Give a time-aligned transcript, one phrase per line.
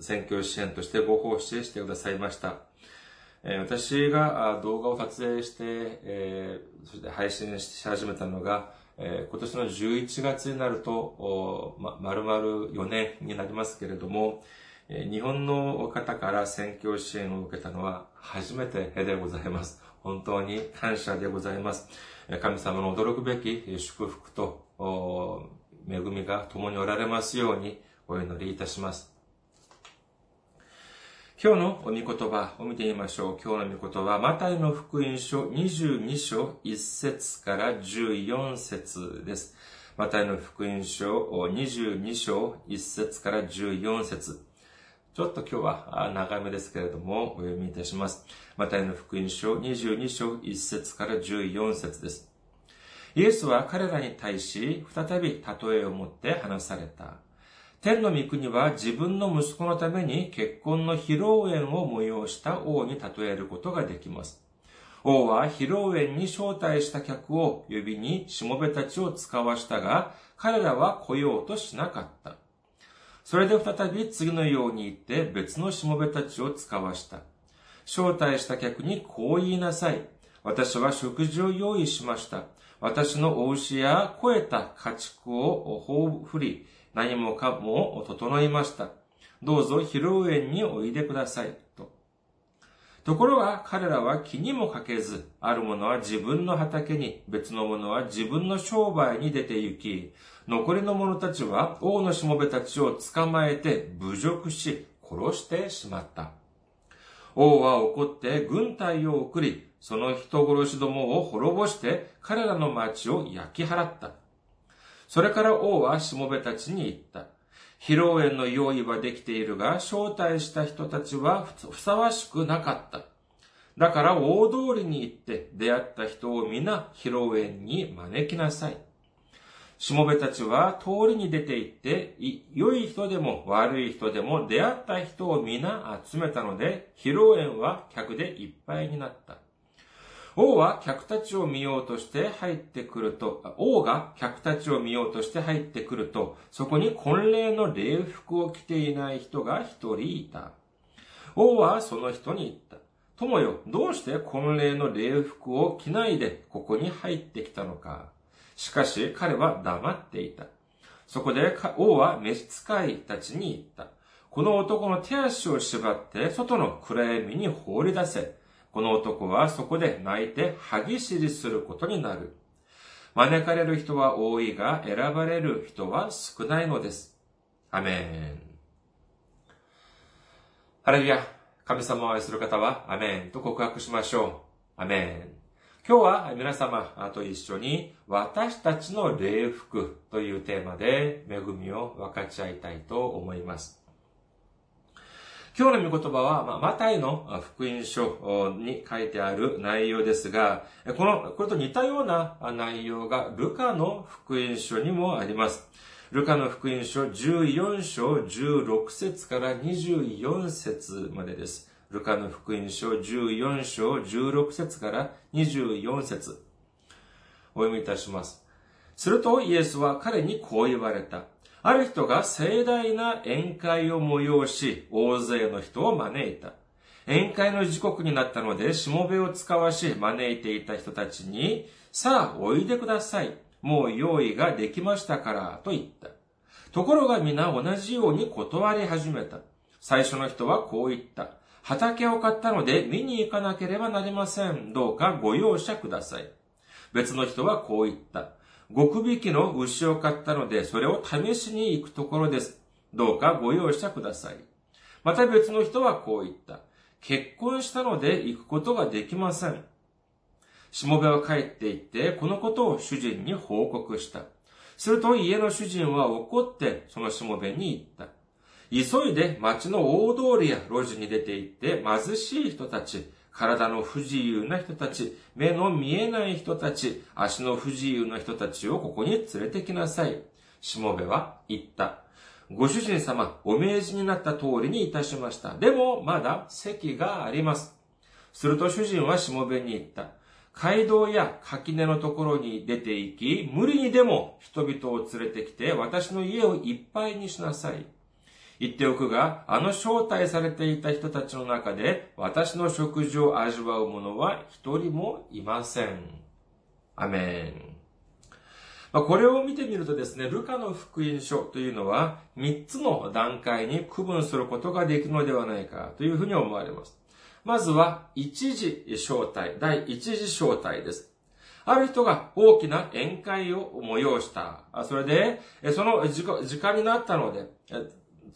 [0.00, 2.60] 選挙支援としてご奉仕してくださいました。
[3.44, 12.38] 私が動画を撮影して、そして配信し始めたのが、今年の11月になると、ま、丸々
[12.72, 14.42] 4年になりますけれども、
[14.88, 19.82] 日本の方から選挙支援を受けたのは初めてでございます。
[20.02, 21.88] 本当に感謝でございます。
[22.40, 24.64] 神様の驚くべき祝福と
[25.88, 29.15] 恵みが共におられますようにお祈りいたします。
[31.38, 33.38] 今日の御言葉を見てみましょう。
[33.44, 39.54] 今日の御言葉、マタイの福音書22章1節から14節です。
[39.98, 44.40] マタイの福音書22章1節から14節
[45.12, 48.24] ちょっと今日は長めですけれども、お読みいたします。
[48.56, 52.32] マタイの福音書22章1節から14節です。
[53.14, 57.25] イエスは彼らに対し、再び例えを持って話された。
[57.80, 64.42] 天の御国は自分の息子のために結婚の披露宴を催した王に例えることができます。
[65.04, 72.36] 王は披露宴に招待した客を呼びにしもべたちを使わしたが、彼らは来ようとしなかった。
[73.22, 77.20] それで再び次のように言って別のしもべたちを使わした。
[77.84, 80.08] 招待した客にこう言いなさい。
[80.42, 82.44] 私は食事を用意しました。
[82.80, 88.88] 私のお牛や肥えた家畜を頬振り、何もかもを整いました。
[89.42, 91.54] どうぞ披露宴においでください。
[91.76, 91.92] と。
[93.04, 100.14] ところが彼らは気にもかけず、ある者は自分の畑に、別の者は自分の商売に出て行き、
[100.48, 106.30] 残りの者たちは王のしもべたちを捕まえて侮辱し、殺してしまった。
[107.34, 114.12] 王は怒って軍隊を送り、その人殺しどもを滅ぼして彼らの町を焼き払った。
[115.08, 117.30] それから王はしもべたちに言った。
[117.78, 123.04] 披露宴の用意はできているが、招待した人たちはふさわしくなかった。
[123.78, 128.78] だから大通りに行って出会った人を皆披露宴に招きなさい。
[129.78, 132.16] しもべたちは通りに出て行って、
[132.54, 139.36] 良い人でも悪い人でも出会った人を皆集めたので、披露宴は客でいっぱいになった。
[140.38, 150.52] 王は客たちを見ようとして入ってくると、王が客たちを見ようとして入ってくると、そこに婚礼の礼服を着ていない人が一人いた。
[151.34, 152.76] 王はその人に言った。
[153.16, 158.10] 友よ、どうして婚礼の礼服を着ないでここに入ってきたのか。
[158.56, 160.44] しかし彼は黙っていた。
[161.06, 163.90] そこで王は召使いたちに言った。
[164.28, 168.45] この男の手足を縛って外の暗闇に放り出せ。
[168.76, 172.36] この男はそこで泣いて歯ぎしりすることになる。
[173.14, 177.18] 招かれる人は多いが、選ばれる人は少ないのです。
[177.70, 178.38] アメン。
[180.82, 181.26] ハレルヤ。
[181.64, 184.44] 神様を愛する方は、アメンと告白しましょ
[184.78, 184.82] う。
[184.82, 185.36] アメン。
[185.88, 193.85] 今日は皆様と一緒に私たちの礼服というテーマで恵みを分かち合いたいと思います。
[195.58, 200.66] 今日の御言葉は、まあ、マタイの福音書に書いてある内容ですが、
[200.98, 205.66] この、これと似たような内容がルカの福音書にもあります。
[206.10, 211.72] ルカの福音書14章16節から24節までです。
[211.90, 216.44] ルカの福音書14章16節から24節
[217.54, 218.44] お読みいたします。
[218.94, 221.24] するとイエスは彼にこう言われた。
[221.66, 226.52] ある人が盛大な宴会を催し、大勢の人を招いた。
[227.08, 233.36] 宴会の時刻になったので、しもべを使わし、招いていた人たちに、さあ、おいでください。
[233.62, 236.10] もう用意ができましたから、と言った。
[236.70, 239.40] ところが皆同じように断り始めた。
[239.80, 241.30] 最初の人はこう言った。
[241.62, 244.72] 畑を買ったので見に行かなければなりません。
[244.72, 246.30] どうかご容赦ください。
[246.92, 248.35] 別の人はこう言った。
[248.74, 252.60] 極引きの牛を買ったので、それを試しに行くところです。
[252.94, 254.36] どうかご容赦ください。
[255.04, 256.60] また別の人はこう言った。
[257.00, 259.64] 結婚したので行くことができません。
[260.72, 264.22] しもべは帰って行って、このことを主人に報告した。
[264.76, 268.15] すると家の主人は怒ってそのしもべに言った。
[268.70, 280.22] 急いで町の大通りや路地に出て行って貧しい人たち、体の不自由な人たち、目の見えない人たち、足の不自由な人たちをここに連れてきなさい。
[280.60, 282.02] しもべは言った。
[282.50, 285.54] ご主人様、お命じになった通りにいたしました。
[285.54, 287.74] でも、まだ席があります。
[288.32, 290.10] すると主人はしもべに言った。
[290.54, 297.84] 街道や垣根のところに出て行き、無理にでも人々を連れてきて、私の家をいっぱいにしなさい。
[298.58, 305.98] 言っておくが、あの招待されていた人たちの中で、私の食事を味わう者は一人もいません。
[306.94, 307.76] アメン。
[308.92, 316.98] ま、これを見てみるとですね、ルカの福音書というのは、三つの段階に区分することができるのではないかというふうに思われます。
[317.44, 321.12] まずは、一時招待、第一次招待です。
[321.66, 324.62] ある人が大きな宴会を催した。
[324.84, 325.42] それで、
[325.72, 327.50] その時間になったので、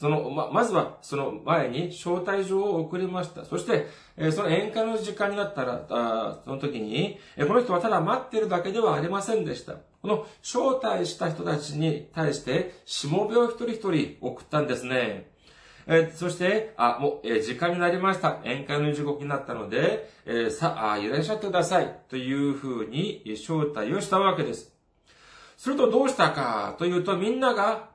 [0.00, 3.44] その、ま、まずは、その前に招待状を送りました。
[3.44, 3.86] そして、
[4.16, 9.74] えその宴会の時間になったら、あその時に、えこの人はただ待ってるだけではありませんでした。
[10.00, 15.28] この招待した人たちに対して、しもべを一人一人送ったんですね。
[15.86, 18.38] えそして、あ、もう、え時間になりました。
[18.44, 22.00] 宴会の時刻になったので、えさあ、いらっしゃってください。
[22.08, 24.79] というふうに招待をしたわけです。
[25.60, 27.90] するとどうしたかというと、みんなが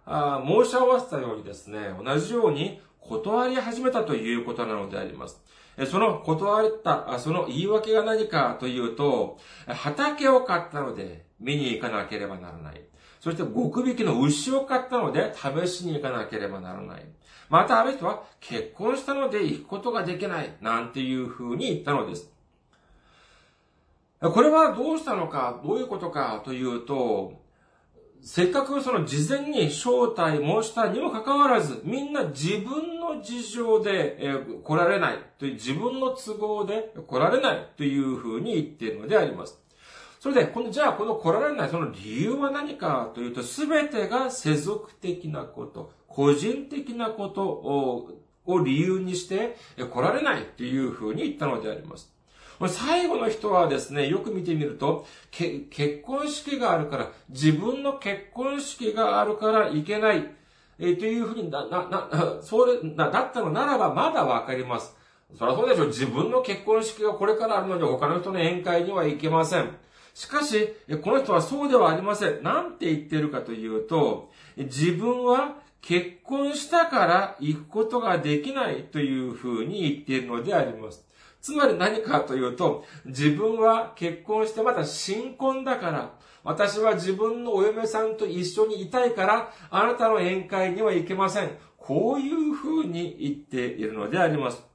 [0.45, 5.43] 申し合わせたようにですね、同じように断り始めたということなのであります。
[5.87, 12.83] その断った、その言い訳が何かというと、畑を買ったので見に行かなければならない。
[13.19, 17.05] そして極引きの牛を買ったので試しに行かなければならない。
[17.49, 20.55] またある人は結婚したので行くことができない。
[20.61, 22.31] なんていう風に言ったのです。
[24.21, 27.43] これはどうしたのか、どういうことかというと、
[28.25, 34.17] せっかくその事前に招待申したにもかかわらず、みんな自分の事情で、
[34.63, 35.19] 来られない。
[35.37, 37.69] という、自分の都合で来られない。
[37.77, 39.61] というふうに言っているのであります。
[40.19, 41.69] それで、この、じゃあこの来られない。
[41.69, 48.09] その理由は何かというと、すべてが世俗的なこと、個人的なことを
[48.47, 50.45] を理由にして来られない。
[50.57, 52.14] というふうに言ったのであります。
[52.69, 60.25] 最後の人はですね、よく見てみると、結婚式があるから、自分の結婚式があるからいけない、
[60.79, 64.95] えー、というふうにな、な、な、 それ、な、だったのならばまだわかります。
[65.37, 65.87] そりゃそうでしょ。
[65.87, 69.75] 自分の結婚式がこれからあるのに他の人の宴会には行けません。
[70.13, 72.43] しかし、この人はそうではありません。
[72.43, 81.05] なんて言ってるかというと、自分は結婚したから行くことができないというふうに言っているのであります。
[81.45, 91.51] つまり何かというと、自分は結婚してまだ新婚だから、私は自分のお嫁さんと一緒にいたいから、あなたの宴会には行けません。
[91.77, 94.65] こういうふうに言っているのであります。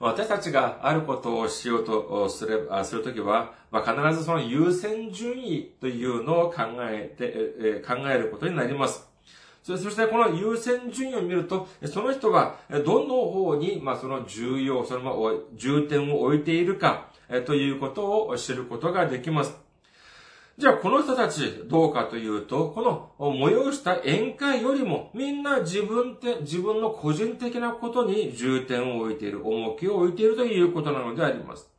[0.00, 9.11] 私たちがあることをしようとすれば、するときは、まあ、必ずその優先順位というのを考えて、考えることになります。
[9.62, 17.08] そしてこの優先順位を見ると、その人はどの方に、まあ、その重要、その重点を置いているか、
[17.46, 19.56] ということを知ることができます。
[20.58, 31.70] じゃあこの人たちどうかというと、この催した宴会よりもみんな自分て、自分の個人的なことに重点を置いている、重きを置いているということなのであります。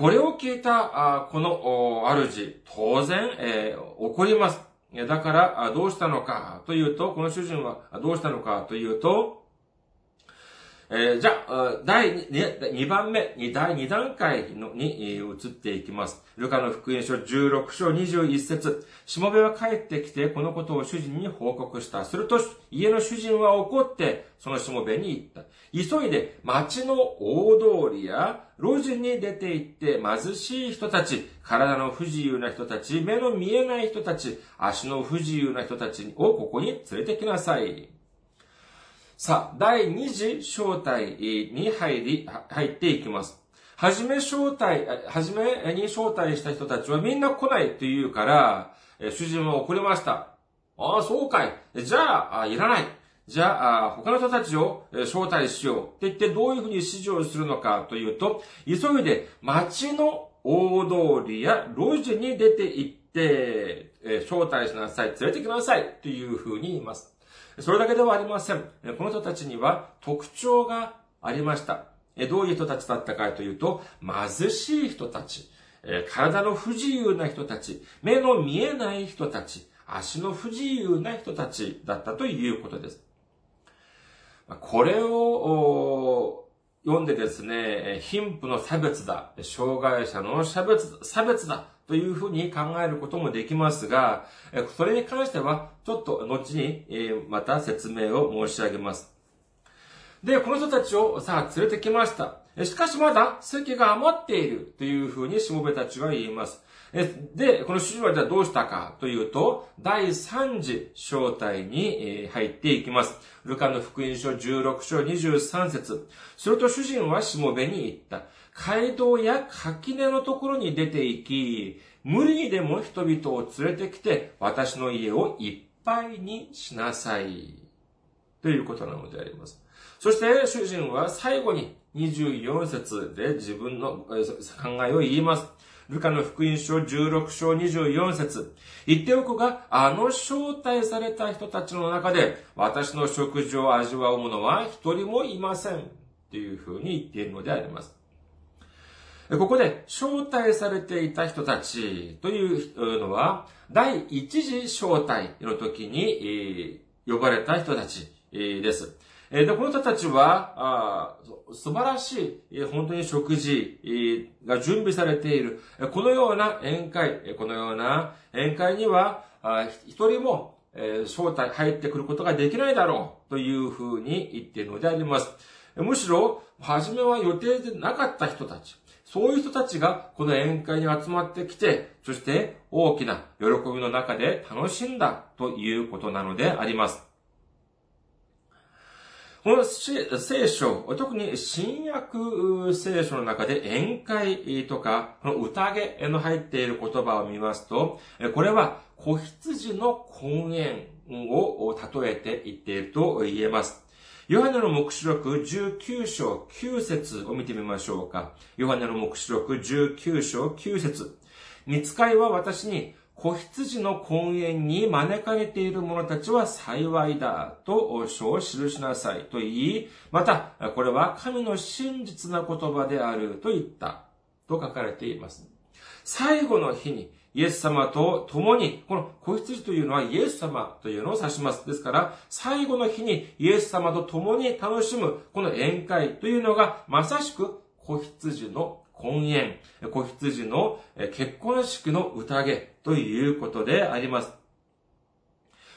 [0.00, 4.75] これを聞いた、この主、当然、え、怒ります。
[4.94, 9.45] だから、どうしたのかというと、この主人はどうしたのかというと、
[10.88, 16.22] えー、じゃあ、第 2, 番目、第2段階のに移っていきます。
[16.36, 22.04] ルカの福音書16章21節しもべは帰ってきて、このことを主人に報告した。
[22.04, 22.38] すると、
[22.70, 25.50] 家の主人は怒って、そのしもべに言った。
[25.72, 27.58] 急いで町の大
[27.90, 37.95] 通りや路地に出て行って貧しい人たち、体の不自由な人たち、目の見えない人たち、足の不自由な人たちをここに連れてきなさい。
[39.18, 41.16] さあ、第二次招待
[41.50, 43.40] に入り、入っていきます。
[43.76, 48.74] はじめ招待、はじめに招待した人たちはみんな来ないって言うから、
[49.10, 50.36] 主人は遅れました。
[50.76, 51.54] ああ、そうかい。
[51.82, 52.84] じゃあ、いらない。
[53.26, 55.78] じゃあ、他の人たちを招待しよう。
[55.78, 63.92] って言ってどういうふうに指示をするのかというと、急いで街の大通りや路地に出て行って、
[64.28, 65.14] 招待しなさい。
[65.18, 65.96] 連れてきなさい。
[66.02, 67.15] というふうに言います。
[67.58, 68.64] それだけではありません。
[68.98, 71.86] この人たちには特徴がありました。
[72.28, 75.50] どういう人たちだったかというと、貧しい人たち、
[76.10, 83.02] 体の不自由な人たち、目の見えない人たち、足の不自由な人たちだったということです。
[84.60, 86.45] これを
[86.86, 94.26] 読んでですね、貧富の差別だ、障害者の差別差別だというふうに考えることもできますが、
[94.76, 96.86] それに関しては、ちょっと後に
[97.28, 99.12] また説明を申し上げます。
[100.22, 102.38] で、この人たちをさあ連れてきました。
[102.64, 106.62] しかしまだ席が余っているというふうにしもべたちは言います。
[106.92, 113.18] で、この主人はじゃあどうしたかというと、第3次招待に入っていきます。
[113.44, 118.26] ルカの福音書16章23節すると主人はしもべに言った。
[118.52, 127.66] 街道や垣根のところに出て行き、無理にでも人々を連れてきて、私の家をいっぱいにしなさい。
[128.42, 129.60] ということなのであります。
[129.98, 134.16] そして主人は最後に24節で自分の考
[134.86, 135.46] えを言います。
[135.88, 138.54] ルカの福音書16章24節
[138.86, 145.90] 言っておくが、あの招待された人たちの中で、私の食事を味わう者は一人もいません。
[146.30, 147.94] というふうに言っているのであります。
[149.30, 158.96] ここで招待されていた人たちというのは、第一次招待の時に呼ばれた人たちです。
[159.38, 161.16] えで、この人たちは、あ
[161.52, 165.60] 素晴らしい、本当に食事が準備されている。
[165.92, 169.24] このような宴会、このような宴会には、
[169.86, 175.30] 一人も招待入ってくることができないだろうというふうに言っているのであります。
[175.76, 187.15] むしろ、初めは予定でなかった人たち、そういう人たちがこの宴会に集まってきて、そして大きな喜びの中で楽しんだということなのであります。
[189.46, 198.00] この聖書、特に新約聖書の中で宴会とか、この宴の入っている言葉を見ますと、
[198.34, 203.84] これは子羊の婚宴を例えて言っていると言えます。
[204.26, 208.32] ヨハネの目視録19章9節を見てみましょうか。
[208.56, 211.16] ヨハネの目視録19章9節
[211.66, 224.04] 見つかいは私に、子羊の婚宴に招かれている者たちは幸いだと書を記しなさいと言い、また、これは神の真実な言葉であると言った
[224.46, 225.48] と書かれています。
[226.04, 231.66] 最後の日にイエス様と共に、この子羊というのはイエス様というのを指します。
[231.66, 239.60] ですから、最後の日にイエス様と共に楽しむこの宴会というのが、まさしく子羊の婚宴、
[239.90, 240.80] 子羊の
[241.12, 244.32] 結婚式の宴ということであります。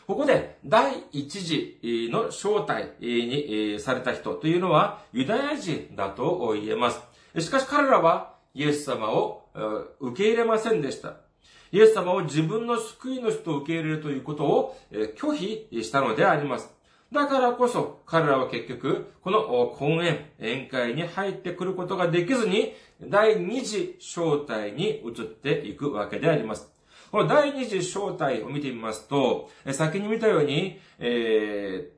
[0.08, 7.00] ここで第一次の招待にされた人というのはユダヤ人だと言えます。
[7.40, 9.44] しかし彼らはイエス様を
[10.00, 11.18] 受け入れませんでした。
[11.72, 16.74] イエス様を自分の救い主と受け入れるということを拒否したのであります。
[17.12, 26.72] だからこそ彼らは結局この婚宴、宴会に入ってくることができずに第二次招待に移っていくわけであります。
[27.12, 31.90] この第二次正体を見てみますと、先に見たように、え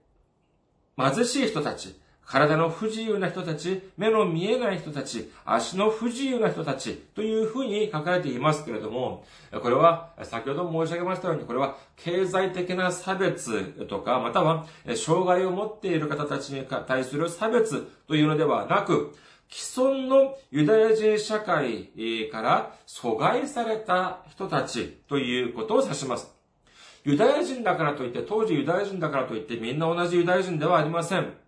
[0.98, 2.00] ー、貧しい人たち、
[2.32, 9.26] 体の不自由な人たち、目の見えない人たち、足の不自由な人たちというふうに書かれていますけれども、
[9.62, 19.14] これは、先ほど申し上げましたように、これは経済的な差別とか、または、障害を持っている方たちに対する差別というのではなく、
[19.50, 21.90] 既存のユダヤ人社会
[22.32, 26.34] から阻害された人たちということを指します。
[27.04, 31.40] ユダヤ人だからといって、当時ユダヤ人だからといってみんな同じユダヤ人ではありません。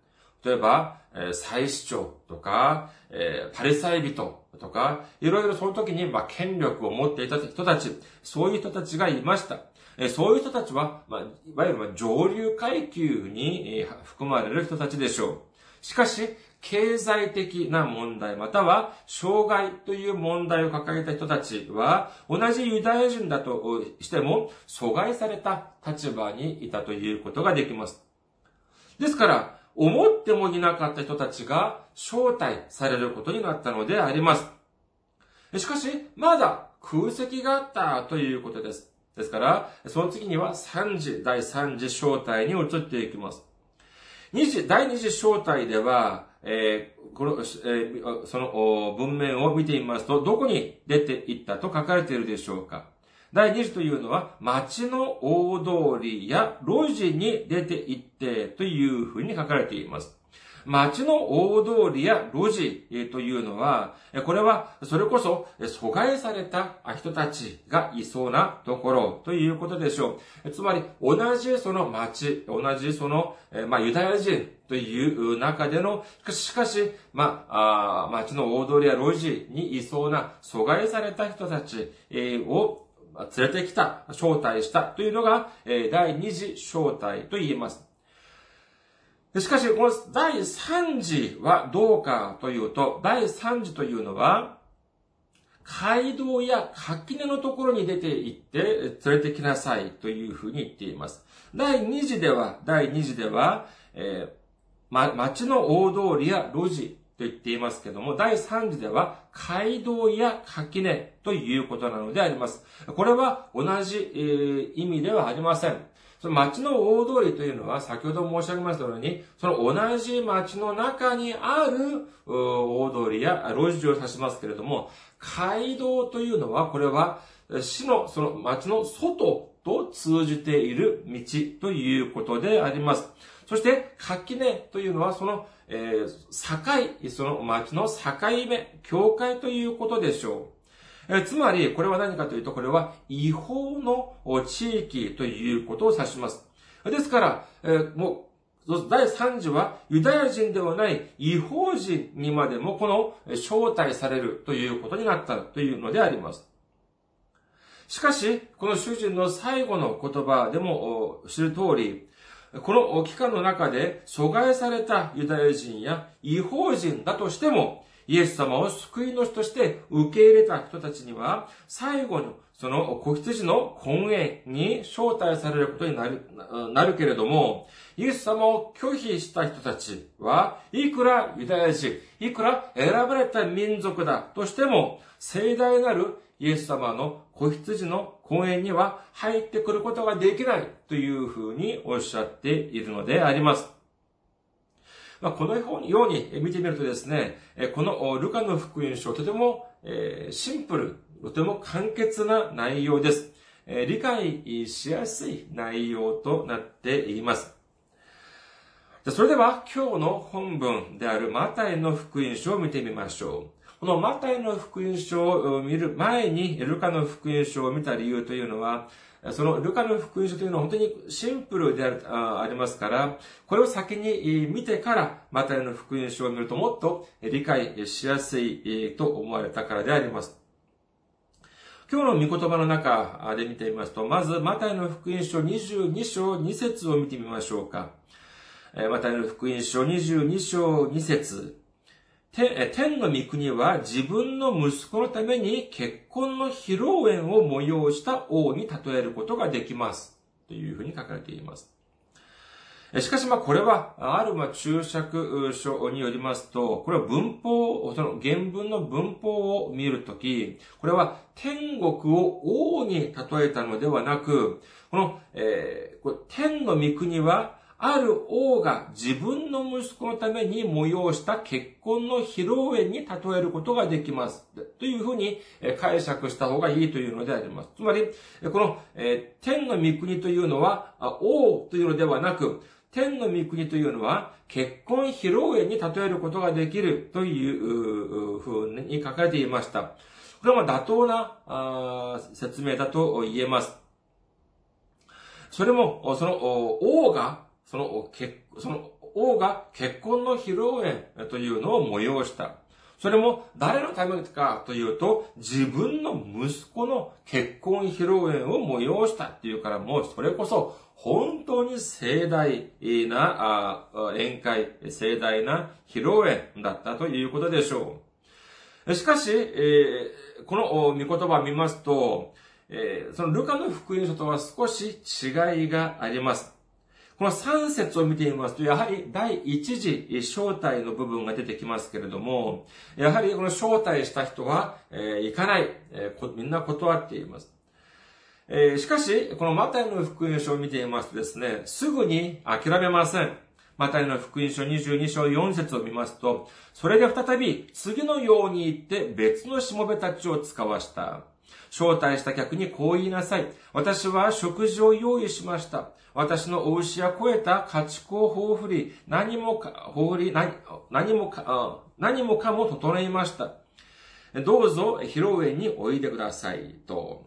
[0.44, 7.90] 例えば、えー、祭司長とか、え、パリサイ人とか、いろいろその時に、ま、権力を持っていた人たち、
[8.22, 9.60] そういう人たちがいました。
[9.96, 11.22] え、そういう人たちは、ま、い
[11.54, 15.38] わゆる、ま、上流階級に、含まれる人たちでしょう。
[15.80, 28.02] しかし、経済的な問題、または、障害という問題を抱えた人たちは、同じユダヤ人だとしても、阻害された立場にいたということができます。
[28.98, 34.46] ですから、思ってもいなかった人たちが招待されることになったのであります。
[35.58, 38.92] しかし、まだ空席があったということです。
[39.16, 43.44] ですから、その次には3次、第3次招待に移っていきます。
[44.32, 52.86] 2次、第2次招待では、えー、この、えー、その文面を見てみますと、どこに出ていったと書かれているでしょうか
[53.34, 60.16] 第2次というのは、街の大通りや路地に出て行ってというふうに書かれています。
[60.64, 70.50] 街の大通りや路地というのは、これはそれこそ阻害された人たちがいそうなところということでしょう。
[70.52, 73.36] つまり同じその街、同じその、
[73.66, 81.92] まあ、ユダヤ人という中での、しかし、まあ、街の大通りや路地にいそうな阻害された人たち
[82.46, 82.83] を
[83.36, 87.84] 連れてきた、招待したというのが、第二次招待と言えます。
[89.38, 94.58] しかし、この第三次はどうかというと、第三次というのは、
[95.64, 98.62] 街道や垣根のところに出て行って
[99.04, 101.24] 連れてきなさいというふうに言っています。
[101.54, 104.32] 第二次では、第二次では、えー、
[104.90, 112.64] ま、街の大通りや路地、と言っていますけども、第3次では、街道や垣根ということなのであります。
[112.86, 115.76] これは同じ、えー、意味ではありません。
[116.20, 127.20] その街の大通りというのは、先ほど申し上げましたように、その同じ街の中にある大通りや路地を指しますけれども、街道というのは、これは、
[127.60, 131.20] 市の、その街の外と通じている道
[131.60, 133.08] ということであります。
[133.46, 137.96] そして、垣根というのは、そのえー、境、その町の境
[138.48, 140.50] 目、境界ということでしょ
[141.08, 141.16] う。
[141.16, 144.14] え、つまり、これは何かというと、これは違法の
[144.46, 146.46] 地域ということを指します。
[146.84, 148.30] ですから、えー、も
[148.66, 156.48] う、第3次はユダヤ人ではない違法人にまでもこの招待されるということになったというのであります。
[157.88, 162.08] しかし、この主人の最後の言葉でも知る通り、
[162.62, 176.22] この期間の中で阻害されたユダヤ人や違法人だとしても、イエス様を救い主として受け入れた人たちには、最後のその子羊の婚宴に招待されることになる、
[176.72, 193.68] なるけれども、イエス様を拒否した人たちは、いくらユダヤ人、いくら選ばれた民族だとしても、盛大なるイエス様の子羊の公園には入ってくることができないというふうにおっしゃっているのであります。
[195.20, 197.38] まあ、このように見てみるとですね、
[197.74, 199.66] このルカの福音書、とても
[200.30, 203.32] シンプル、とても簡潔な内容です。
[203.66, 207.54] 理解しやすい内容となっています。
[209.08, 213.53] それでは今日の本文であるマタイの福音書を見てみましょう。
[213.84, 218.88] このマタイの福音書を見る前にルカの福音書を見た理由というのは、
[219.30, 230.40] そのルカの福音書というのは本当にシンプルであるあありますから、これを先に見てからマタイの福音書を見るともっと理解しやすいと思われたからであります。
[231.92, 237.90] 今日の御言葉の中で見てみますと、まず、マタイの福音書22章2節を見てみましょうか。
[238.90, 241.63] マタイの福音書22章2節
[242.34, 250.18] 天の御国は自分の息子のために結婚の披露宴を催した王に例えることができます。
[250.48, 251.70] というふうに書かれています。
[253.00, 262.40] しかしまあこれは、あるま注釈書によりますと、これは文法、その原文の文法を見るとき、これは天国を
[262.80, 274.46] 王に例えたのではなく、この、えー、天の御国は、ある王が自分の息子のために催した結婚の披露宴に例えることができます。
[274.78, 275.40] というふうに
[275.78, 277.68] 解釈した方がいいというのであります。
[277.76, 278.06] つまり、
[278.52, 289.96] この、え、天の御国というのは、王というのではなく、天の御国というのは、結婚披露宴に例えることができるというふうに書かれていました。
[290.40, 293.76] これは妥当な説明だと言えます。
[295.50, 298.10] それも、その王が、その、
[298.58, 302.56] その王が結婚の披露宴というのを催した。
[302.98, 312.70] それも誰のためかというと、自分の息子の結婚披露宴を催したっていうからもうそれこそ本当に盛大
[313.08, 318.00] な宴会、盛大な披露宴だったということでしょ
[318.86, 318.94] う。
[318.94, 320.10] しかし、え、
[320.46, 322.34] この御言葉を見ますと、
[322.68, 326.53] え、そのルカの福音書とは少し違いがあります。
[327.18, 337.52] この3節を見てみますと、やはり第一次招待の部分が出てきますけれども、やはりこの招待した人は、えー、行かない、えー、みんな断っています。
[338.48, 343.36] えー、しかし、このマタイの福音書を見ていますとですね、すぐに諦めません。
[343.78, 351.22] マタイの福音書22章4節を見ますと、それで再び次のように言って別のしもべたちを使わした。
[351.70, 353.46] 招待した客にこう言いなさい。
[353.72, 355.90] 私は食事を用意しました。
[356.14, 360.54] 私のお牛や超えた家畜を豊富り、何もか、豊富り、何
[360.90, 363.54] 何もか、何もかも整いました。
[364.44, 366.76] どうぞ披露宴においでください。
[366.86, 367.26] と。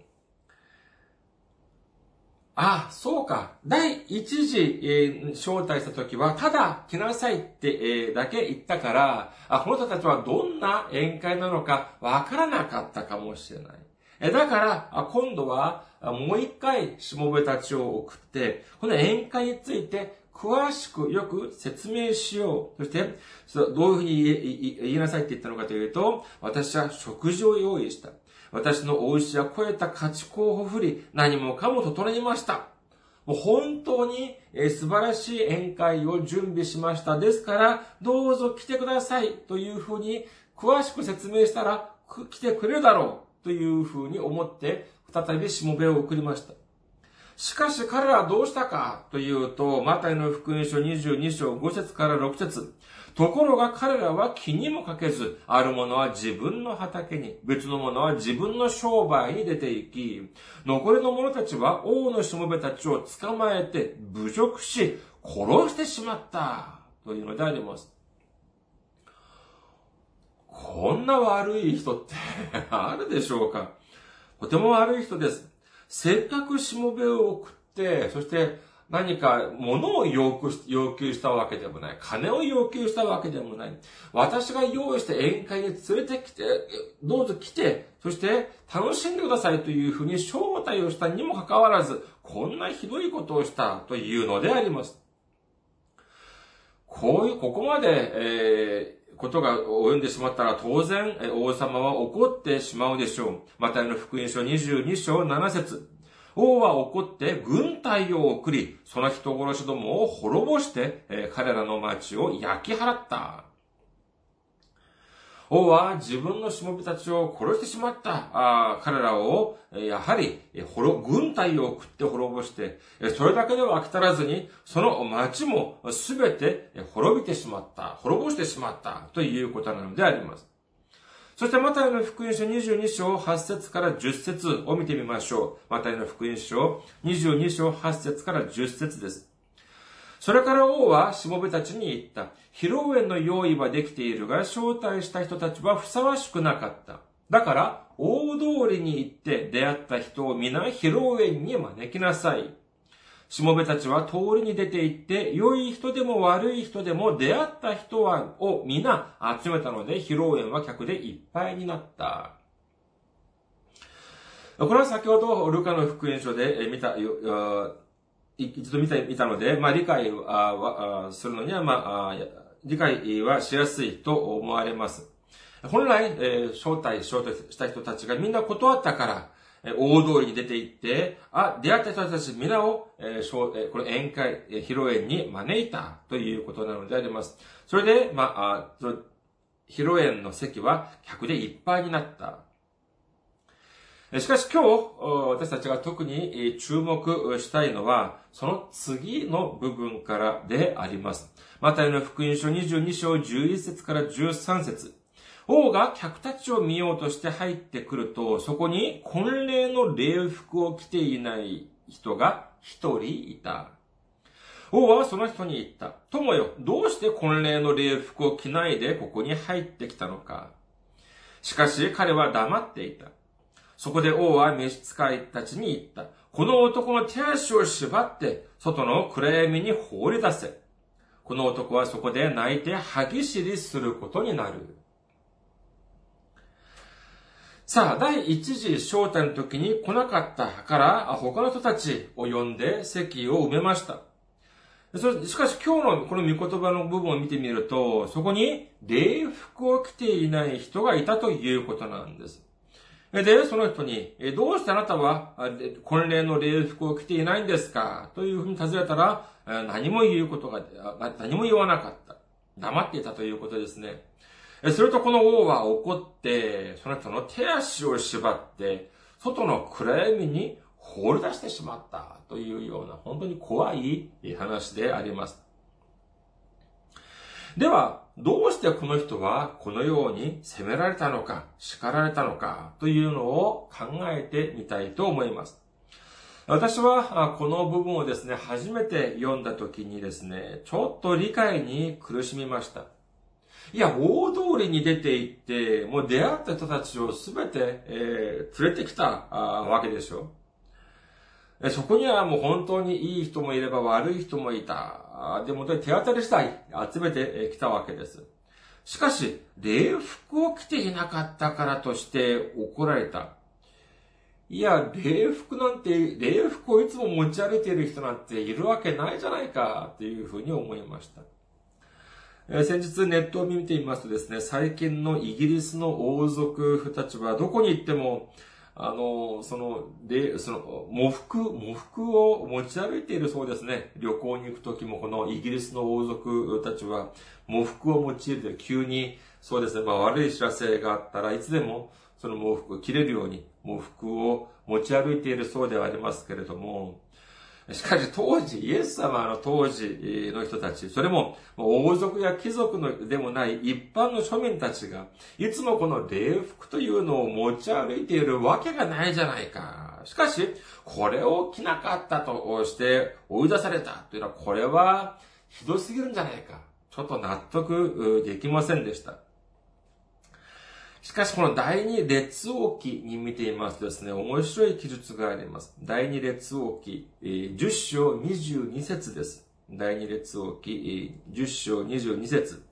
[2.56, 3.52] あ、そうか。
[3.67, 13.78] 第一次、えー、招待した時は、ただ来なさいって、えー、だけ言ったから、あ、この人たちはどんな宴会なのかわからなかったかもしれない。
[14.19, 22.86] えだから、あ今度は、もう一回、しもべたちを送って、この宴会について、詳しくよく説明しよう。
[22.86, 23.17] そして、
[23.55, 28.10] どういうふうに言いなさいって言ったのかというと、私は食事を用意した。
[28.51, 32.67] 私のお牛は超えた家畜をほふり、何もかも整いました。
[33.25, 34.38] もう本当に
[34.69, 37.19] 素晴らしい宴会を準備しました。
[37.19, 41.89] ですから、どうぞ来てくださいというふうに詳しく説明したら
[42.29, 44.89] 来てくれるだろうというふうに思って
[45.25, 46.53] 再びしもべを送りました。
[47.36, 52.73] しかし彼らはどうしたかというと、マタイの福音書22章5節から6節
[53.13, 60.30] ところが彼らは気にもかけず、ある者は自分の畑に、別の者は自分の商売に出て行き、
[60.65, 66.80] 残りの者たちは王のしもべたちを捕まえて侮辱し、殺してしまった。
[67.06, 67.91] というのであります。
[70.47, 72.15] こんな悪い人って
[72.69, 73.71] あるでしょうか？
[74.39, 75.50] とても悪い人です。
[75.88, 80.39] せっかくしもべを送って、そして何か物を要
[80.97, 81.97] 求したわけでもない。
[82.00, 83.78] 金を要求したわけでもない。
[84.13, 86.43] 私が用意して宴会に連れてきて、
[87.04, 95.02] どうぞ来て、そして楽しんでくださいというふうに招待をしたにもかかわらず、こんなひどいことをしたというのであります。
[96.86, 103.39] こういう、ここまで、えー、ことが及んでしまったら当然、王様は怒ってしまうでしょう。
[103.58, 105.89] マタイの福音書22章7節
[106.36, 113.46] 王は怒って軍隊を送り、その人殺しどもを滅ぼして、彼らの町を焼き払った。
[115.49, 118.29] 王は自分のしもべたちを殺してしまった。
[118.33, 120.41] あ彼らを、やはり、
[121.05, 122.79] 軍隊を送って滅ぼして、
[123.17, 127.97] それだけでは飽き足らずに、その町もすべて滅びてしまった。
[128.01, 129.10] 滅ぼしてしまった。
[129.13, 130.47] ということなのであります。
[131.38, 135.73] そして、マタイの福音書22章8節から10節を見てみましょう。
[135.73, 139.37] マタイの福音書22章8節から10節です。
[140.19, 142.34] それから王はしもべたちに言った。
[142.53, 146.99] 披露宴の用意はできているが、招待した人たちはふさわしくなかった。
[147.30, 152.53] だから、大通りに行って出会った人を皆披露宴に招きなさい。
[153.30, 162.38] しもべたちは通りに出て行って、良い人でも悪い人でも出会った人は、を皆集めたので、披露宴は客でいっぱいになった。
[164.58, 166.95] これは先ほど、ルカの福音書で見た、
[168.38, 172.15] 一度見た見たので、まあ、理解はするのには、まあ、
[172.63, 175.10] 理解はしやすいと思われます。
[175.63, 179.30] 本来、えー、招待、招待した人たちがみんな断ったから、
[179.76, 187.38] 大通りに出て行って、あ、出会った人たち皆を、えー、この宴会、披露宴に招いたということなのであります。
[187.65, 188.86] それで、まあ、
[189.67, 192.46] 披露宴の席は客でいっぱいになった。
[194.15, 194.67] しかし今日、
[195.28, 201.34] 私たちが特に注目したいのは、その次の部分からであります。
[201.60, 204.93] マタイの福音書22章11節から13節
[205.46, 213.72] 王が客たちを見ようとして入ってくると、そこに婚礼の礼服を着ていない人が一人いた。
[214.72, 215.98] 王はその人に言った。
[216.12, 220.52] 友よ、どうして婚礼の礼服を着ないでここに入ってきたのか。
[221.41, 223.08] しかし彼は黙っていた。
[223.78, 226.12] そこで王は召使いたちに言った。
[226.32, 230.60] この男の手足を縛って、外の暗闇に放り出せ。
[231.24, 234.76] この男はそこで泣いて歯ぎしりすることになる。
[237.68, 244.02] さあ、第一次招待の時に来なかったから、他の人たちを呼んで席を埋めました。
[245.26, 252.46] しかし今日のこの御言葉の部分を見てみると、そこに礼服を着ていない人がいたということなんです。
[253.23, 255.34] で、その人に、どうしてあなたは
[255.84, 258.12] 婚礼の礼服を着ていないんですか？
[258.15, 260.62] というふうに尋ねたら、何も言うことが、
[261.19, 262.15] 何も言わなかった。
[262.58, 264.03] 黙っていたということですね。
[264.71, 275.46] するとこの王は怒って、その人の手足を縛って、外の暗闇に放り出してしまったというような本当に怖い話であります。
[277.58, 285.60] では、どうしてこの人はこのように責められたのか、叱られたのかというのを考えてみたいと思います。
[286.46, 292.86] 私はこの部分をですね、初めて読んだ時にですね、ちょっと理解に苦しみました。
[293.74, 300.30] いや、大通りに出て行って、もう出会った人たちをすべて、えー、連れてきたわけでしょ。
[301.72, 305.07] そこにはもう本当にいい人もいれば悪い人もいた。
[305.45, 308.23] でも手当たり次第集めてきたわけです。
[308.86, 313.30] しかし、礼服を着ていなかったからとして怒られた。
[314.49, 321.21] いや、礼服なんて、礼服をいつも持ち歩いている人なんているわけないじゃないか、というふうに思いました。
[322.49, 328.32] え先日ネットを見てみますとですね、最近のイギリスの王族たちはどこに行っても、
[328.80, 333.92] あの、その、で、その、喪服、喪服を持ち歩いているそうですね。
[333.98, 337.10] 旅行に行くときも、このイギリスの王族たちは、
[337.48, 347.00] 喪服を用いて、急に、そうですね、まあ悪い知らせがあったらいつでも、その喪服を切れるように、喪服を持ち歩いているそうではありますけれども、
[347.71, 360.01] しかし当時、イエス様の当時の人たち、それも王族や貴族のでもない一般の庶民たちが、いつもこの礼服というのを持ち歩いているわけがないじゃないか。
[360.06, 365.17] しかし、これを着なかったとして追い出されたというのは、これは
[365.49, 366.62] ひどすぎるんじゃないか。
[366.89, 369.27] ちょっと納得できませんでした。
[371.01, 375.73] しかし、この第二列王記に見ていますとですね、面白い記述があります。
[375.81, 379.45] 第二列王記、10章22節です。
[379.69, 382.63] 第二列王記、10章22節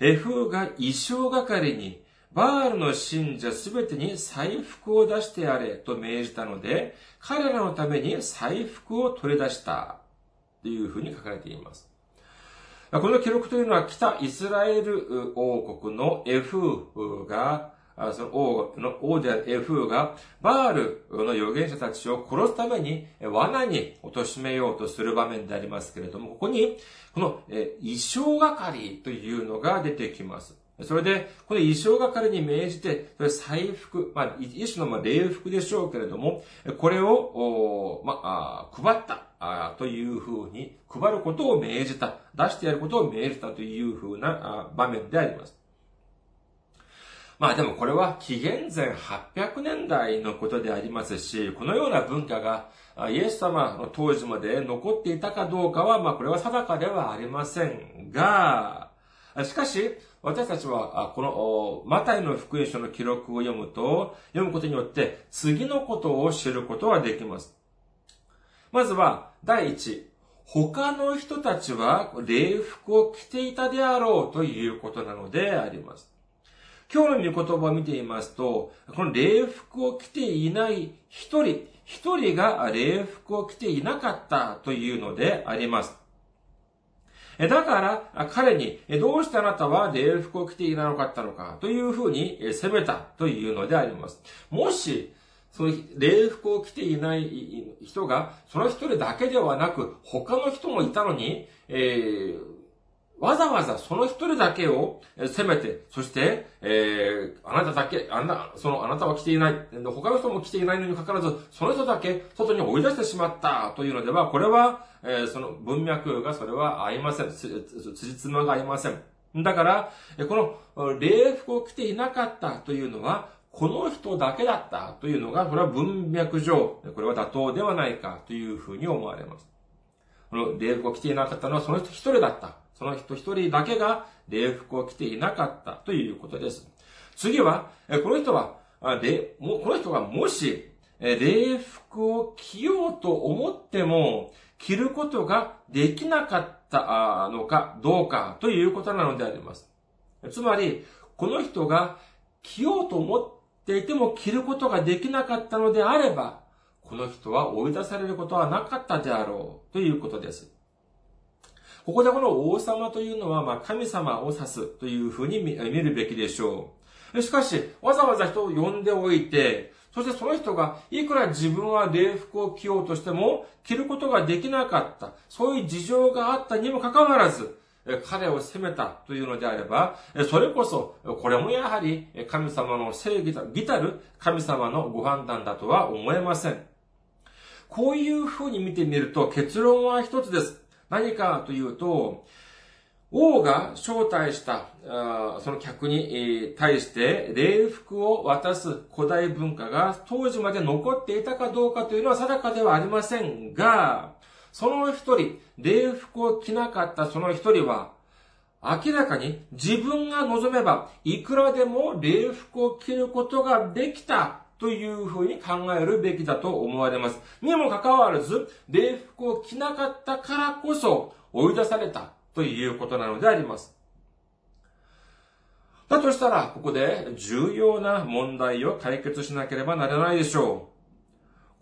[0.00, 10.00] エフーが衣装係に、バールの信者すべてに財布を出してやれと命じたので、彼らのために財布を取り出した。
[10.62, 11.87] というふうに書かれています。
[12.90, 17.74] この記録というのは北イスラエル王国のエフーが、
[18.14, 26.78] その王の王であるエフーが、バールの預言者たちを殺すために罠に貶めようとする場面でありますけれども、ここに、
[27.12, 30.56] この衣装係というのが出てきます。
[30.82, 36.42] それで、この衣装係に命じて、それ財布、まあ、一種の礼服でしょうけれども、
[36.78, 45.56] これを、まあ、配ったあというふうに、配ることを命じた、出してやることを命じたというふうな場面であります。
[47.38, 52.70] まあでもこれは紀元前800年代のことでありますし、このような文化が
[53.10, 58.90] イエス様の当時まで残っていたかどうかは、まあこれは定かではありませんが、
[59.44, 67.57] しかし、私たちは、この、マタイの福音書の記録を読むと、読むことによって、次のことを知ることができます。
[68.72, 70.08] まずは、第一、
[70.44, 76.10] 他の人たちは礼服を着ていたであろうということなのであります。
[76.92, 85.98] 今日の御言葉を見ていますと、この礼服を着ていない一人、一人が礼服を着ていなかったというのであります。
[87.38, 87.80] だか
[88.14, 94.20] ら、彼に、どうしてあなたは礼服を着ていなかったのか、というふうに責めたというのであります。
[94.50, 95.12] もし、
[95.52, 102.58] その礼服を着ていない人が、その一人だけではなく、他の人もいたのに、えー、
[103.20, 117.30] わざわざその一人だけを責めて、そして、えー、あなただけ、あな、そのあなたは来ていない、他の人も来ていないのにかかわらず、その人だけ外に追い出してしまったというのでは、これは、えー、その文脈がそれは合いません。
[117.30, 117.48] つ
[117.94, 119.02] じつまが合いません。
[119.42, 119.92] だから、
[120.28, 129.48] この礼服を着ていなかったというのは、この人だけだったというのが、これは文脈上、これは妥当ではないかというふうに思われます。
[130.30, 132.56] この礼服を着ていなかったのはその人一人だった。
[132.74, 136.68] その人一人だけが礼服を着ていなかったということです。
[137.16, 137.70] 次は、
[138.04, 138.88] この人は、こ
[139.40, 149.68] の人がもし、礼服を着ようと思っても、着ることができなかったのかどうかということなのであります。
[150.30, 150.84] つまり、
[151.16, 151.98] この人が
[152.42, 153.37] 着ようと思って
[153.68, 156.40] ていても着ることができなかったのであれば、
[156.80, 160.50] この人は追い出されることはなかったであろうということです。
[161.84, 166.70] ここでこの王様というのは、まあ、神様を指すというふうに見るべきでしょ
[167.12, 167.20] う。
[167.20, 175.12] しかし、わざわざ人を呼んでおいて、そしてその人がいくら自分は礼服を着ようとしても着ることができなかった。
[175.28, 177.58] そういう事情があったにもかかわらず、
[178.04, 179.98] 彼を責めたというのであれば、
[180.30, 183.34] それこそ、これもやはり神様の正義
[183.66, 186.62] たる神様のご判断だとは思えません。
[187.68, 190.62] こういうふうに見てみると結論は一つです。
[190.90, 192.24] 何かというと、
[193.10, 194.66] 王が招待した
[195.40, 204.12] その客に対して礼服を渡す古代文化が当時まで残っていたかどうかというのは定かではありませんが、
[204.52, 207.92] その一人、礼服を着なかったその一人は、
[208.62, 217.20] 明らかに自分が望めばいくらでも礼服を着ることができたというふうに考えるべきだと思われます。
[217.40, 223.76] にもかかわらず、礼服を着なかったからこそ追い出されたということなのであります。
[225.88, 230.68] だとしたら、ここで重要な問題を解決しなければならないでしょ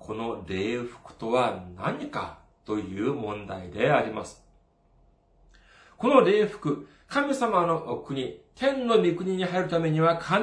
[0.01, 0.05] う。
[0.05, 2.38] この礼服とは何か？
[2.66, 4.44] という問題であります。
[5.96, 10.35] この礼服、神様の国、天の御国に入るためには必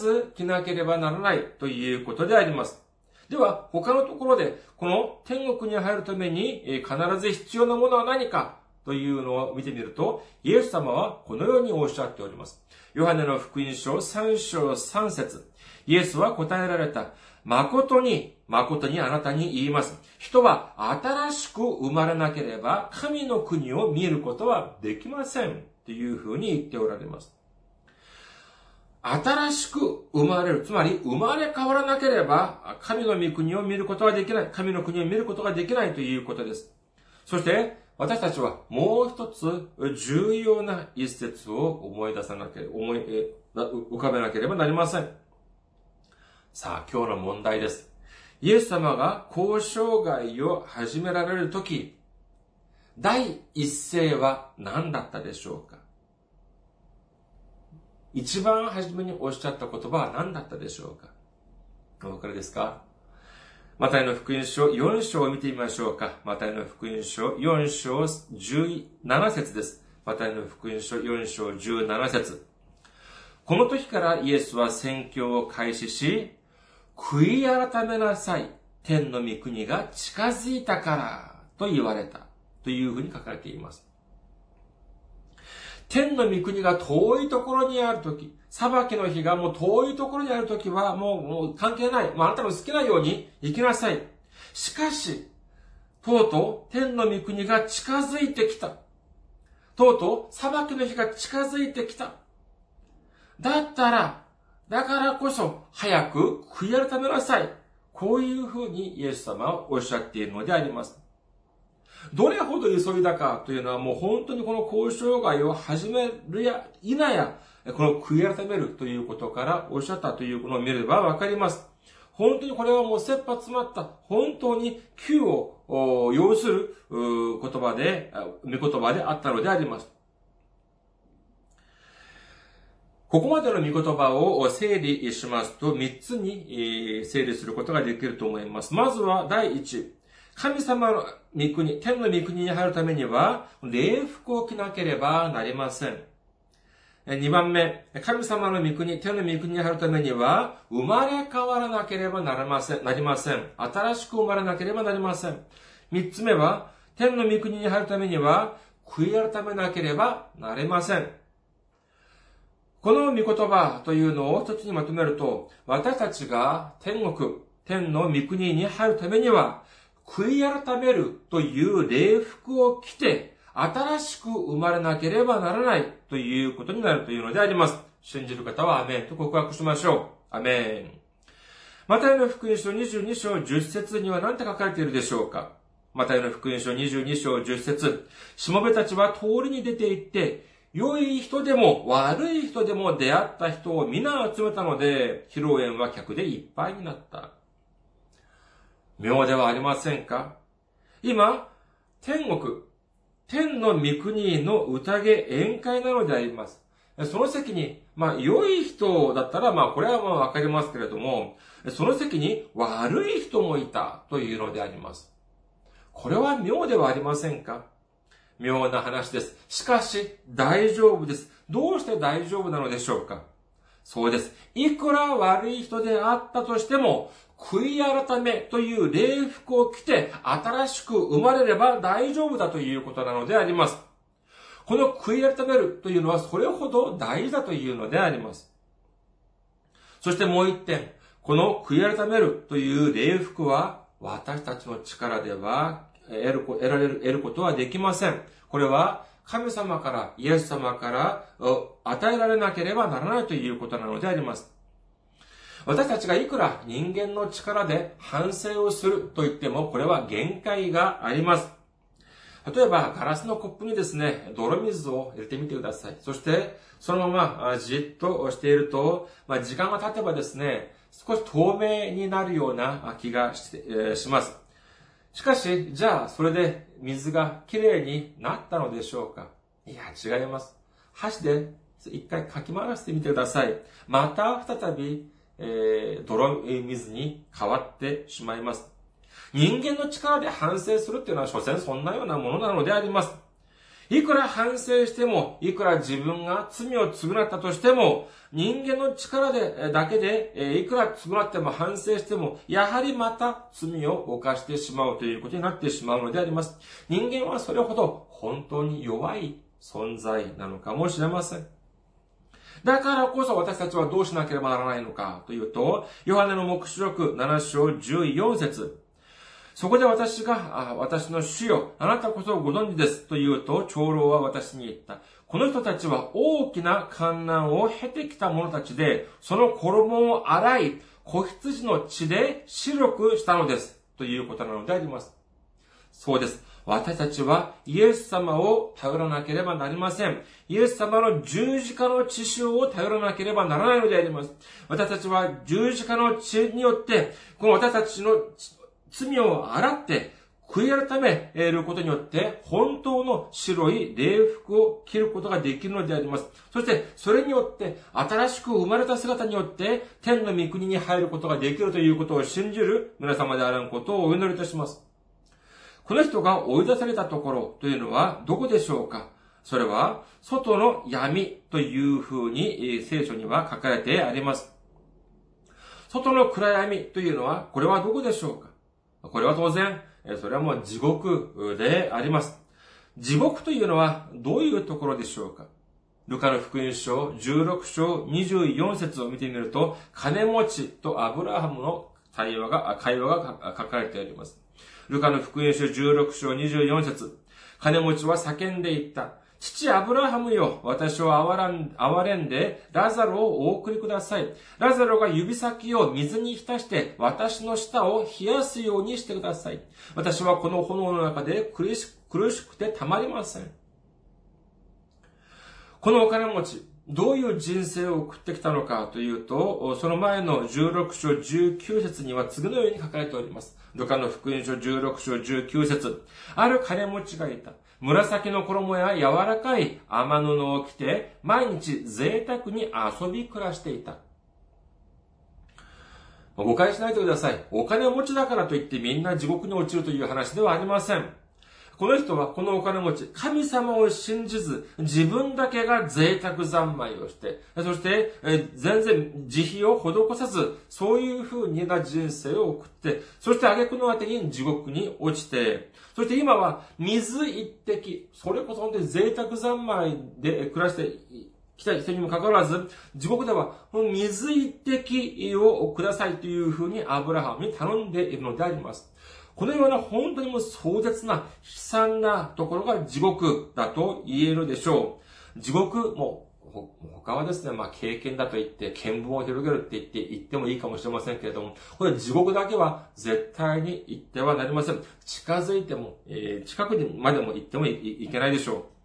[0.00, 2.80] ず着なければならないということであります。
[3.28, 8.59] では、他のところで、この天国に入るために必ず必要なものは何か？
[8.90, 12.60] というのを見てみると、イエス様はこのようにおっしゃっております。
[12.92, 15.48] ヨハネの福音書3章3節
[15.86, 17.12] イエスは答えられた。
[17.44, 19.96] 誠に、誠にあなたに言います。
[20.18, 25.62] 人は新しく生まれなければ神の国を見ることはできません。
[25.86, 27.32] というふうに言っておられます。
[29.02, 30.62] 新しく生まれる。
[30.62, 34.48] つまり、生まれ変わらなければ、神の御国を見ることはできない。
[34.50, 36.72] 神の国を見ることができないということです。
[37.24, 42.98] そして、私たちはもう一つ重要な一節を思い出さなければ、思い、
[43.54, 45.10] 浮かべなければなりません。
[46.54, 47.90] さあ、今日の問題です。
[48.40, 51.98] イエス様が交渉外を始められるとき、
[52.98, 55.76] 第一声は何だったでしょうか？
[58.14, 61.12] 一番初めにおっしゃった言葉は何だったでしょうか？
[62.08, 62.82] お分かりですか？
[63.80, 66.18] マタイの福音書4章を見てみましょうか。
[66.22, 69.82] マタイの福音書4章17節です。
[70.04, 72.46] マタイの福音書4章17節
[73.46, 76.36] この時からイエスは宣教を開始し、
[76.94, 78.50] 悔い改めなさい。
[78.82, 82.26] 天の御国が近づいたから、と言われた。
[82.62, 83.89] というふうに書かれています。
[85.90, 92.10] 天の御国が遠いところにあるとき、裁きの日がもう遠いところにあるときはもうもう関係ない。
[92.12, 94.00] もうあなたの好きなように生きなさい。
[94.54, 95.26] しかし、
[96.02, 98.76] とうとう天の御国が近づいてきた。
[99.74, 102.12] とうとう裁きの日が近づいてきた。
[103.40, 104.22] だったら、
[104.68, 107.52] だからこそ早く悔い改めなさい。
[107.92, 111.00] こういうふうにイエス様はおっしゃっているのであります。
[112.12, 117.38] どれほど急いだかというのはもう本当にこの交渉外を始めるや否や、
[117.76, 121.68] この悔い改めるということからおっしゃったというのを見ればわかります。
[122.12, 125.56] 本当にこれはもう切羽詰まった、本当に急を
[126.14, 128.12] 要する言葉で、
[128.44, 129.88] 見言葉であったのであります。
[133.08, 138.74] ここまでの見言葉を整理しますと、3つに整理することができると思います。
[138.74, 139.99] まずは第1。
[140.34, 141.04] 神様の
[141.36, 145.98] 御国、天の御国に入るためには、礼服を着なければなりません。
[147.06, 152.84] 2番目、神様の御国、天の御国に入るためには、生まれ変わらなければなりません。
[152.84, 153.42] なりません。
[153.56, 155.38] 新しく生まれなければなりません。
[155.92, 161.08] 3つ目は、天の御国に入るためには、悔い改めなければなれません。
[162.80, 169.62] この御言葉というのを一つにまとめると、私たちが天国、天の御国に入るためには、
[170.10, 177.78] 悔い改めるという礼服を着て、新しく生まれなければならないということになるというのであります。
[178.02, 180.36] 信じる方はアメンと告白しましょう。
[180.36, 181.00] アメン。
[181.86, 185.52] マタイの福音書22章10節には何て書かれているでしょうか
[185.94, 197.30] マタイの福音書22章10節しもべたちは通りに出て行って、良い人でも悪い人でも出会った人を皆集めたので、披露宴は客でいっぱいになった。
[199.00, 200.36] 妙ではありませんか？
[201.02, 201.48] 今、
[202.02, 202.58] 天国、
[203.26, 206.60] 天の御国の宴宴会なのであります。
[207.10, 211.38] その席に、まあ、良い人だったら、まあ、これはまあ、わかりますけれども、
[211.70, 215.10] その席に悪い人もいたというのであります。
[215.94, 217.64] これは妙ではありませんか？
[218.38, 219.34] 妙な話です。
[219.48, 221.32] しかし、大丈夫です。
[221.48, 223.22] どうして大丈夫なのでしょうか？
[223.82, 224.34] そうです。
[224.54, 227.10] いくら悪い人であったとしても、
[227.40, 233.78] 悔い改めという礼服を着て新しく生まれれば大丈夫だということなのであります。
[234.66, 238.52] この悔い改めるというのはそれほど大事だというのであります。
[240.00, 248.20] そしてもう一点、この悔い改めるという礼服は私たちの力では得る、得られる、得ることはできません。
[248.48, 251.24] これは神様から、イエス様から
[251.84, 254.50] 与えられなければならないということなのであります。
[255.66, 261.52] 私たちがいくら人間の力で反省をすると言っても、これは限界があります。
[262.54, 265.96] 例えば、ガラスのコップにですね、泥水を入れてみてください。
[266.00, 274.36] そして、そのままじっとしていると、まあ、時間が経てばですね、少し透明になるような気がし,、えー、します。
[275.12, 279.28] しかし、じゃあ、それで水がきれいになったのでしょうか？
[279.66, 280.56] いや、違います。
[280.92, 281.52] 箸で
[281.86, 283.58] 一回かき回してみてください。
[283.86, 285.10] また再び、
[285.40, 288.70] えー、泥水に変わってしまいます。
[289.32, 293.14] 人間の力で反省するっていうのは、所詮そんなようなものなのであります。
[293.88, 306.56] いくら反省しても、いくら自分が罪を償ったとしても、人間の力で、だけで、いくら償っても反省しても、やはりまた罪を犯してしまうということになってしまうのであります。
[306.88, 311.59] 人間はそれほど本当に弱い存在なのかもしれません。
[312.64, 318.80] だからこそ私たちはどうしなければならないのかというと、ヨハネの目視録7章14節
[319.54, 325.00] そこで私が、あ私の主よ、あなたこそご存知ですと言うと、長老は私に言った。
[325.26, 333.78] この人たちは大きな観難を経てきた者たちで、その衣を洗い、子羊の血で白くしたのです。
[333.98, 335.19] ということなのであります。
[336.00, 336.42] そうです。
[336.64, 340.22] 私たちはイエス様を頼らなければなりません。
[340.48, 344.32] イエス様の十字架の血潮を頼らなければならないのであります。
[344.66, 348.12] 私たちは十字架の血によって、この私たちの
[348.90, 350.14] 罪を洗って、
[350.48, 356.24] 悔い改めることによって、本当の白い礼服を着ることができるのであります。
[356.50, 364.89] そして、それによって、新しく生まれた姿によって、天の御国に入ることができるということを信じる皆様であることをお祈りいたします。
[365.90, 369.08] この人が追い出されたところというのはどこでしょうか？
[369.42, 374.52] それは、外の闇という風に聖書には書かれてあります。
[375.88, 378.50] 外の暗闇というのは、これはどこでしょうか？
[379.02, 379.80] これは当然、
[380.20, 382.38] それはもう地獄であります。
[382.96, 385.46] 地獄というのはどういうところでしょうか？
[386.06, 394.39] ルカの福音書16章24節を見てみると、金持ちとアブラハムの対話が、会話が書かれてあります。
[394.90, 397.16] ルカの福音書16章24節
[397.60, 399.12] 金持ちは叫んでいった。
[399.38, 404.28] 父アブラハムよ、私を憐れんで、ラザロをお送りください。
[404.58, 409.60] ラザロが指先を水に浸して、私の舌を冷やすようにしてください。
[409.94, 411.86] 私はこの炎の中で苦し
[412.40, 413.48] くてたまりません。
[415.80, 423.56] このお金持ち、どういう人生を送ってきたのかというと、その前の16章19節には次のように書かれております。
[423.74, 427.52] ルカの福音書16章19節ある金持ちがいた。
[427.80, 433.98] 紫の衣や柔らかい雨布を着て、毎日贅沢に遊び暮らしていた。
[436.36, 437.44] 誤解しないでください。
[437.50, 441.19] お金持ちだからといってみんな地獄に落ちるという話ではありません。
[441.80, 460.98] この人はこのお金持ち、神様を信じず、自分だけが贅沢三昧をして、そして、え全然慈悲を施さず、そういう風にな人生を送って、そして挙句の果てに地獄に落ちて、そして今は水一滴、それこそ本当に贅沢三昧で暮らして
[461.56, 468.89] 来た人にもかかわらず、地獄では、水一滴をくださいというふうにアブラハムに頼んでいるのであります。
[469.40, 475.00] このような本当にもう壮絶な悲惨なところが地獄だと言えるでしょ
[475.34, 475.40] う。
[475.40, 476.28] 地獄、も、
[476.92, 484.82] 他はですね、まあ経験だと言って、見聞を広げるって言って言ってもいいかもしれませんけれども、これ地獄だけは絶対に行ってはなりません。
[485.06, 488.79] 近づいても、えー、近くにまでも行ってもいけないでしょう。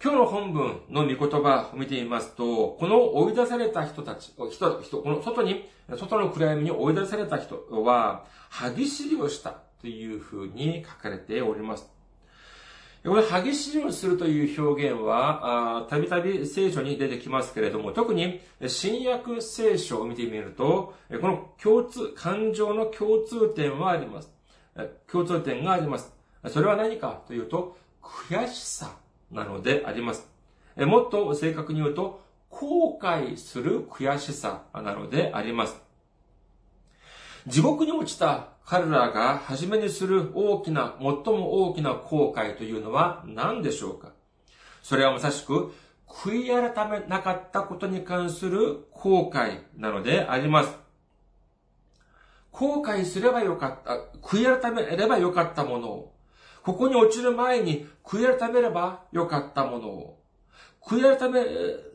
[0.00, 11.90] 今日の本文の御言葉を見てみますと、この追い出された人たち、人、人、この外に、外の暗闇に追い出された人は、歯ぎしりをしたというふうに書かれております。
[13.04, 24.32] これ、歯ぎしりをするという表現は、たびたび聖書に出てきますけれども、特に新約聖書を見てみると、この共通、感情の共通点はあります。
[25.10, 26.14] 共通点があります。
[26.46, 28.94] それは何かというと、悔しさ
[29.30, 30.28] なのであります。
[30.76, 35.76] もっと正確に言うと、後悔する悔しさなのであります。
[37.46, 44.12] 地獄に落ちた彼らが初めにする大きな、最も大きな後悔というのは何でしょうか？
[44.82, 45.72] それはまさしく、
[46.06, 50.76] 悔い改めなかったことに関する後悔なのであります。
[52.50, 56.14] 後悔すればよかった、悔い改めればよかったものを、
[56.68, 60.18] ここに落ちる前に悔い改めればよかったものを、
[60.84, 61.40] 悔い改め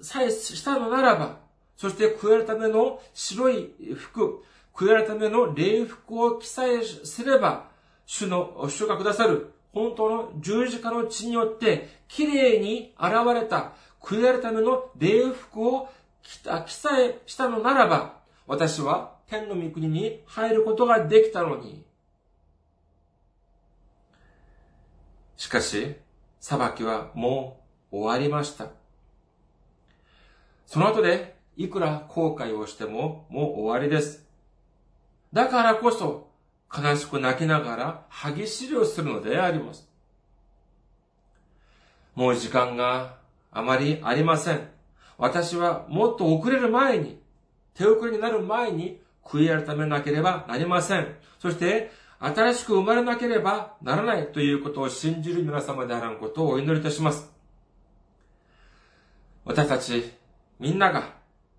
[0.01, 1.37] さえしたのならば、
[1.77, 4.43] そして悔い改めの白い服、
[4.73, 7.69] 悔い改めの礼服を記載すれば、
[8.07, 15.89] 主の、主がくださる本当の十字架の血によって、綺麗に現れた悔い改めの礼服を
[16.23, 21.85] 記載したのならば、私は天の御国に入ることができたのに、
[25.37, 25.95] しかし、
[26.39, 27.61] 裁きはも
[27.91, 28.67] う終わりました。
[30.65, 34.25] その後で、いくら後悔をしても、もう終わりです。
[35.31, 36.29] だからこそ、
[36.75, 39.87] 悲しく泣きながら、歯ぎしりをするのであります。
[42.15, 43.17] もう時間が
[43.51, 44.67] あまりありません。
[45.17, 47.19] 私はもっと遅れる前に、
[47.75, 51.15] 手遅れになる前に、悔い改めなければなりません。
[51.39, 51.91] そして、
[52.23, 57.29] 新しく生まれなければならないということを信じる皆様であらんことをお祈りいたします。
[59.43, 60.09] 私たち、
[60.57, 61.15] みんなが、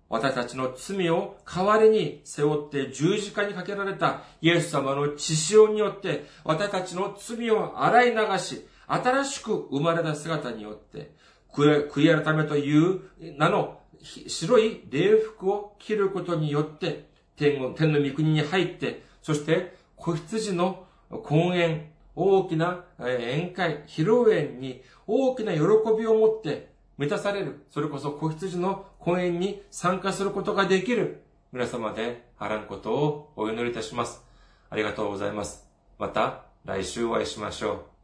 [0.09, 11.11] 私たちの罪を代わりに背負って十字架にかけられたイエス様の血潮によって、私たちの罪を洗い流し、新しく生まれた姿によって、
[11.53, 13.01] 悔い改めという
[13.37, 25.59] 名の白い礼服を着ることによって、天の御国に入って、そして子羊の婚宴、大きな宴会、披露宴に大きな喜
[25.97, 27.65] びを持って満たされる。
[27.69, 31.21] それこそ子羊の婚宴に参加することができる
[31.51, 34.23] 皆様であらんことをお祈りいたします。
[34.69, 35.67] ありがとうございます。
[35.97, 37.94] また来週お会いしましょう。